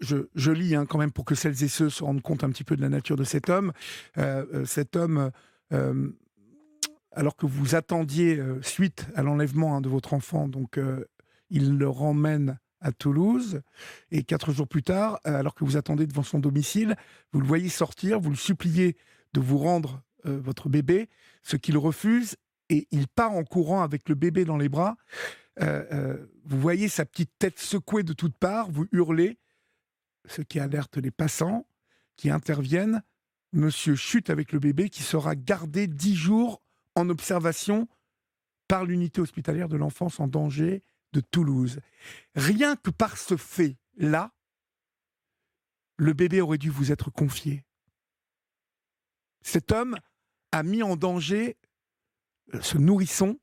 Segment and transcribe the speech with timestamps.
[0.00, 2.64] je, lis hein, quand même pour que celles et ceux se rendent compte un petit
[2.64, 3.72] peu de la nature de cet homme.
[4.64, 5.30] cet homme,
[7.12, 10.78] alors que vous attendiez suite à l'enlèvement hein, de votre enfant, donc
[11.50, 13.62] il le ramène à Toulouse.
[14.12, 16.94] Et quatre jours plus tard, euh, alors que vous attendez devant son domicile,
[17.32, 18.96] vous le voyez sortir, vous le suppliez
[19.32, 21.08] de vous rendre euh, votre bébé,
[21.42, 22.36] ce qu'il refuse,
[22.68, 24.96] et il part en courant avec le bébé dans les bras.
[25.60, 29.38] Euh, vous voyez sa petite tête secouée de toutes parts, vous hurlez,
[30.26, 31.66] ce qui alerte les passants
[32.16, 33.02] qui interviennent.
[33.52, 36.60] Monsieur chute avec le bébé qui sera gardé dix jours
[36.94, 37.88] en observation
[38.68, 40.82] par l'unité hospitalière de l'enfance en danger
[41.12, 41.80] de Toulouse.
[42.34, 44.32] Rien que par ce fait-là,
[45.96, 47.64] le bébé aurait dû vous être confié.
[49.42, 49.96] Cet homme
[50.50, 51.56] a mis en danger
[52.54, 53.38] euh, ce nourrisson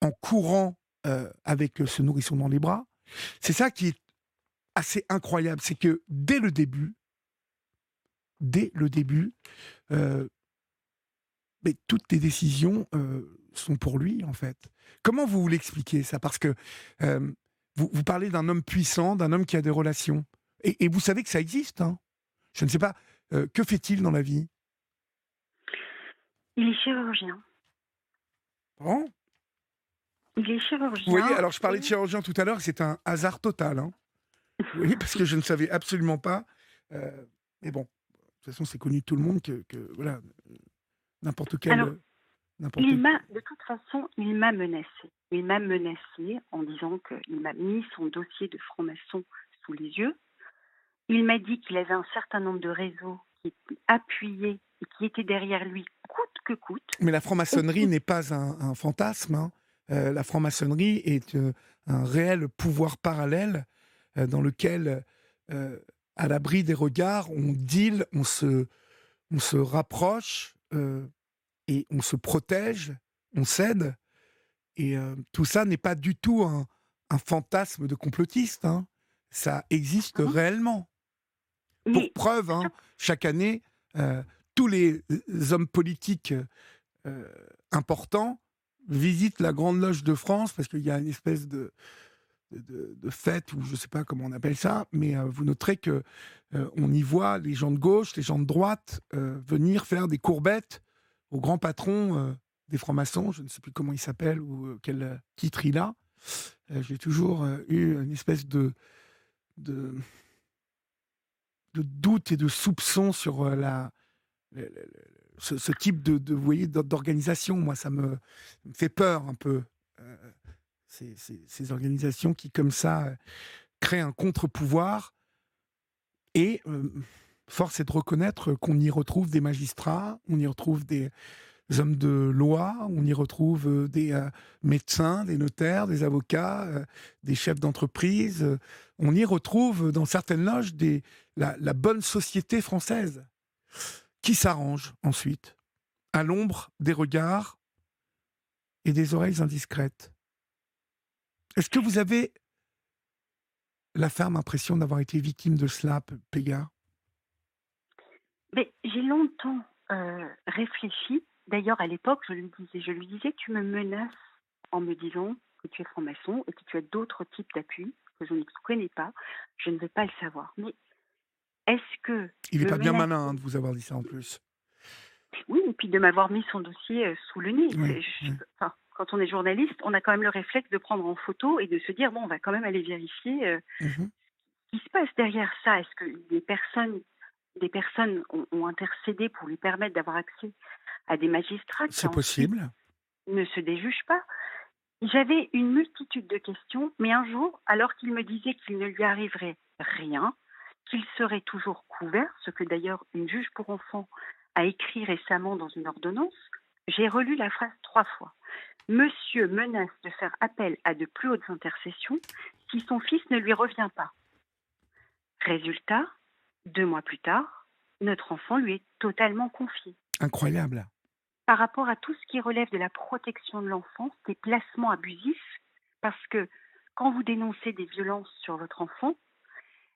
[0.00, 0.76] en courant
[1.06, 2.86] euh, avec ce nourrisson dans les bras.
[3.40, 3.98] C'est ça qui est
[4.74, 6.94] assez incroyable, c'est que dès le début,
[8.40, 9.34] dès le début,
[9.92, 10.28] euh,
[11.64, 12.88] mais toutes les décisions
[13.54, 14.56] sont pour lui, en fait.
[15.02, 16.18] Comment vous l'expliquez, ça?
[16.18, 16.54] Parce que
[17.02, 17.32] euh,
[17.76, 20.24] vous, vous, parlez d'un homme puissant, d'un homme qui a des relations.
[20.64, 21.80] Et, vous savez que ça existe.
[21.80, 21.98] Hein
[22.54, 22.94] Je ne sais pas.
[23.32, 24.46] Euh, que fait-il dans la vie?
[26.56, 27.42] Il est chirurgien.
[28.78, 29.10] Bon
[30.36, 31.04] Il est chirurgien.
[31.06, 33.78] Vous voyez, alors je parlais de chirurgien tout à l'heure, c'est un hasard total.
[33.78, 33.92] Hein
[34.76, 36.44] oui, parce que je ne savais absolument pas.
[36.92, 37.10] Euh,
[37.62, 40.20] mais bon, de toute façon, c'est connu de tout le monde que, que voilà,
[41.22, 41.98] n'importe quel.
[42.76, 44.86] Il m'a, de toute façon, il m'a menacé.
[45.30, 49.24] Il m'a menacé en disant qu'il m'a mis son dossier de franc-maçon
[49.64, 50.14] sous les yeux.
[51.08, 53.52] Il m'a dit qu'il avait un certain nombre de réseaux qui
[53.88, 56.82] appuyaient et qui étaient derrière lui coûte que coûte.
[57.00, 59.34] Mais la franc-maçonnerie n'est pas un, fantasme.
[59.34, 59.52] Hein.
[59.90, 61.52] Euh, la franc-maçonnerie est euh,
[61.86, 63.66] un réel pouvoir parallèle
[64.16, 65.04] dans lequel,
[65.48, 68.66] à l'abri des regards, on deal, on se,
[69.30, 70.54] on se rapproche
[71.68, 72.94] et on se protège,
[73.34, 73.94] on cède.
[74.76, 76.66] Et euh, tout ça n'est pas du tout un,
[77.26, 78.64] fantasme de complotiste.
[78.64, 78.86] Hein.
[79.30, 80.88] Ça existe ah réellement.
[81.84, 83.62] Pour preuve, hein, chaque année,
[83.96, 84.22] euh,
[84.54, 86.32] tous les euh, hommes politiques
[87.72, 88.40] importants
[88.88, 91.72] visitent la Grande Loge de France parce qu'il y a une espèce de,
[92.52, 96.02] de, fête, ou je ne sais pas comment on appelle ça, mais vous noterez que
[96.52, 100.82] on y voit les gens de gauche, les gens de droite venir faire des courbettes
[101.32, 102.32] au grand patron euh,
[102.68, 105.78] des francs-maçons, je ne sais plus comment il s'appelle ou euh, quel euh, titre il
[105.78, 105.94] a.
[106.70, 108.72] J'ai toujours eu une espèce de,
[109.56, 109.92] de,
[111.74, 113.90] doute et de soupçon sur la,
[115.38, 117.56] ce, type de, de d'organisation.
[117.56, 118.18] Moi, ça me,
[118.72, 119.64] fait peur un peu.
[120.92, 123.10] Ces, organisations qui, comme ça,
[123.80, 125.14] créent un contre-pouvoir.
[126.34, 126.62] Et
[127.48, 131.10] force est de reconnaître qu'on y retrouve des magistrats, on y retrouve des
[131.78, 134.28] hommes de loi, on y retrouve euh, des euh,
[134.62, 136.84] médecins, des notaires, des avocats, euh,
[137.22, 138.58] des chefs d'entreprise.
[138.98, 140.72] on y retrouve dans certaines loges
[141.36, 143.24] la, bonne société française
[144.20, 145.56] qui s'arrange ensuite
[146.12, 147.58] à l'ombre des regards
[148.84, 150.11] et des oreilles indiscrètes.
[151.56, 152.32] Est-ce que vous avez
[153.94, 156.00] la ferme impression d'avoir été victime de cela,
[158.54, 159.60] mais j'ai longtemps
[159.90, 161.24] euh, réfléchi.
[161.48, 164.10] D'ailleurs, à l'époque, je lui disais, je lui disais, tu me menaces
[164.70, 168.26] en me disant que tu es franc-maçon et que tu as d'autres types d'appuis que
[168.26, 169.12] je ne connais pas.
[169.58, 170.52] Je ne veux pas le savoir.
[170.56, 170.74] Mais
[171.66, 174.40] est-ce que il n'est pas bien malin hein, de vous avoir dit ça en plus.
[175.48, 177.68] Oui, et puis de m'avoir mis son dossier euh, sous le nez.
[178.94, 181.66] Quand on est journaliste, on a quand même le réflexe de prendre en photo et
[181.66, 184.06] de se dire bon, on va quand même aller vérifier euh, mmh
[184.72, 185.80] ce qui se passe derrière ça.
[185.80, 187.02] Est-ce que personnes
[187.60, 188.22] des personnes
[188.52, 190.52] ont, intercédé pour lui permettre d'avoir accès
[191.06, 192.70] à des magistrats qui possible.
[193.26, 194.22] ne se déjugent pas?
[195.02, 199.02] J'avais une multitude de questions, mais un jour, alors qu'il me disait qu'il ne lui
[199.02, 200.32] arriverait rien,
[200.88, 204.08] qu'il serait toujours couvert, ce que d'ailleurs une juge pour enfants
[204.54, 206.34] a écrit récemment dans une ordonnance,
[206.88, 208.32] j'ai relu la phrase trois fois.
[208.88, 212.18] Monsieur menace de faire appel à de plus hautes intercessions
[212.70, 214.12] si son fils ne lui revient pas.
[215.40, 216.06] Résultat,
[216.66, 217.66] deux mois plus tard,
[218.00, 219.94] notre enfant lui est totalement confié.
[220.20, 220.86] Incroyable.
[221.46, 225.60] Par rapport à tout ce qui relève de la protection de l'enfance, des placements abusifs,
[226.00, 226.48] parce que
[226.94, 229.14] quand vous dénoncez des violences sur votre enfant,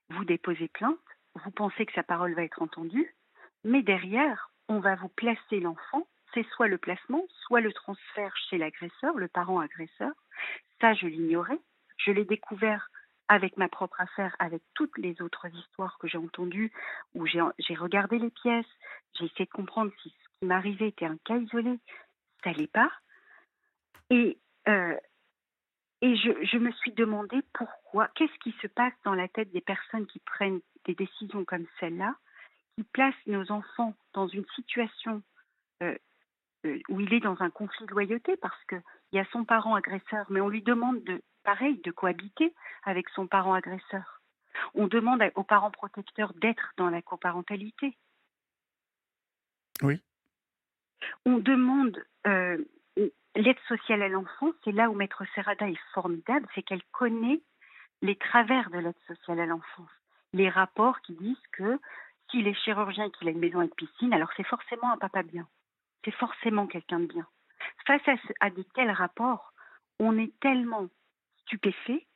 [0.09, 0.97] vous déposez plainte,
[1.35, 3.15] vous pensez que sa parole va être entendue,
[3.63, 6.07] mais derrière, on va vous placer l'enfant,
[6.43, 10.11] soit le placement, soit le transfert chez l'agresseur, le parent agresseur.
[10.81, 11.59] Ça, je l'ignorais.
[11.97, 12.89] Je l'ai découvert
[13.27, 16.71] avec ma propre affaire, avec toutes les autres histoires que j'ai entendues,
[17.13, 18.65] où j'ai regardé les pièces,
[19.17, 21.77] j'ai essayé de comprendre si ce qui m'arrivait était un cas isolé,
[22.43, 22.91] ça l'est pas.
[24.09, 24.37] Et,
[24.69, 24.95] euh,
[26.01, 30.07] et je, me suis demandé pourquoi, qu'est-ce qui se passe dans la tête des personnes
[30.07, 32.15] qui prennent des décisions comme celle-là,
[32.75, 35.21] qui placent nos enfants dans une situation
[35.83, 35.97] euh,
[36.89, 38.81] où il est dans un conflit de loyauté parce qu'il
[39.13, 42.53] y a son parent agresseur, mais on lui demande de, pareil, de cohabiter
[42.83, 44.21] avec son parent agresseur.
[44.73, 47.95] On demande aux parents protecteurs d'être dans la coparentalité.
[49.83, 50.01] Oui.
[51.25, 52.57] On demande euh,
[53.35, 57.41] l'aide sociale à l'enfant, c'est là où Maître Serrada est formidable, c'est qu'elle connaît
[58.01, 59.91] les travers de l'aide sociale à l'enfance.
[60.33, 61.79] Les rapports qui disent que
[62.29, 65.23] s'il est chirurgien et qu'il a une maison avec piscine, alors c'est forcément un papa
[65.23, 65.47] bien.
[66.07, 67.27] C'est forcément quelqu'un de bien.
[67.85, 68.01] Face
[68.39, 69.51] à, de tels rapports,
[69.99, 70.87] on est tellement
[71.41, 72.07] stupéfait.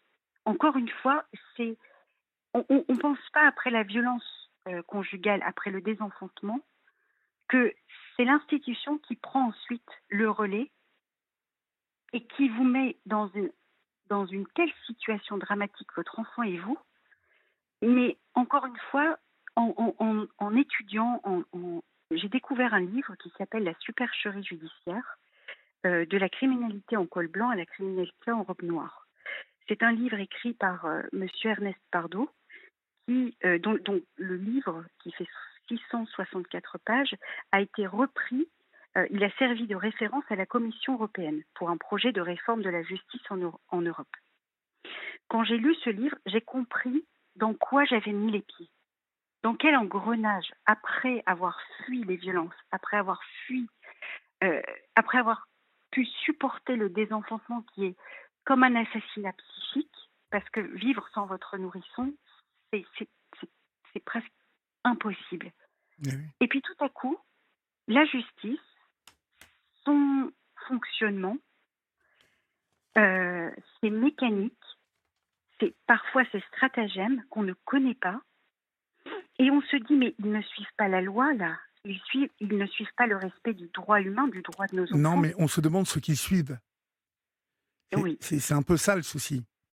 [0.45, 1.25] Encore une fois,
[1.57, 1.77] c'est
[2.53, 6.61] on ne pense pas après la violence euh, conjugale, après le désenfantement,
[7.49, 7.73] que
[8.15, 10.71] c'est l'institution qui prend ensuite le relais
[12.13, 13.51] et qui vous met dans une,
[14.07, 16.77] dans une telle situation dramatique, votre enfant et vous.
[17.81, 19.17] Mais encore une fois,
[19.57, 21.21] en, étudiant,
[22.17, 25.17] j'ai découvert un livre qui s'appelle La supercherie judiciaire,
[25.85, 29.07] euh, de la criminalité en col blanc à la criminalité en robe noire.
[29.67, 32.29] C'est un livre écrit par euh, Monsieur Ernest Pardo,
[33.09, 35.27] euh, dont, le livre, qui fait
[35.69, 37.15] 664 pages,
[37.51, 38.47] a été repris.
[39.09, 42.69] il a servi de référence à la Commission européenne pour un projet de réforme de
[42.69, 44.15] la justice en Europe.
[45.29, 47.05] Quand j'ai lu ce livre, j'ai compris
[47.37, 48.69] dans quoi j'avais mis les pieds
[49.43, 53.67] dans quel engrenage, après avoir fui les violences, après avoir fui,
[54.43, 54.61] euh,
[54.95, 55.47] après avoir
[55.91, 57.95] pu supporter le désenfantement qui est
[58.45, 62.13] comme un assassinat psychique, parce que vivre sans votre nourrisson,
[62.71, 64.31] c'est presque
[64.83, 65.51] impossible.
[66.05, 66.09] Eh
[66.39, 67.17] Et puis tout à coup,
[67.87, 68.59] la justice,
[69.83, 70.31] son
[70.67, 71.37] fonctionnement,
[72.97, 74.53] euh, ses mécaniques,
[75.59, 78.21] c'est parfois ses stratagèmes qu'on ne connaît pas,
[79.41, 81.57] et on se dit, mais ils ne suivent pas la loi, là.
[81.83, 84.83] Ils, suivent, ils ne suivent pas le respect du droit humain, du droit de nos
[84.83, 84.97] enfants.
[84.97, 86.59] Non, mais on se demande ce qu'ils suivent.
[87.97, 88.19] Oui.
[88.21, 89.43] C'est un peu ça le souci.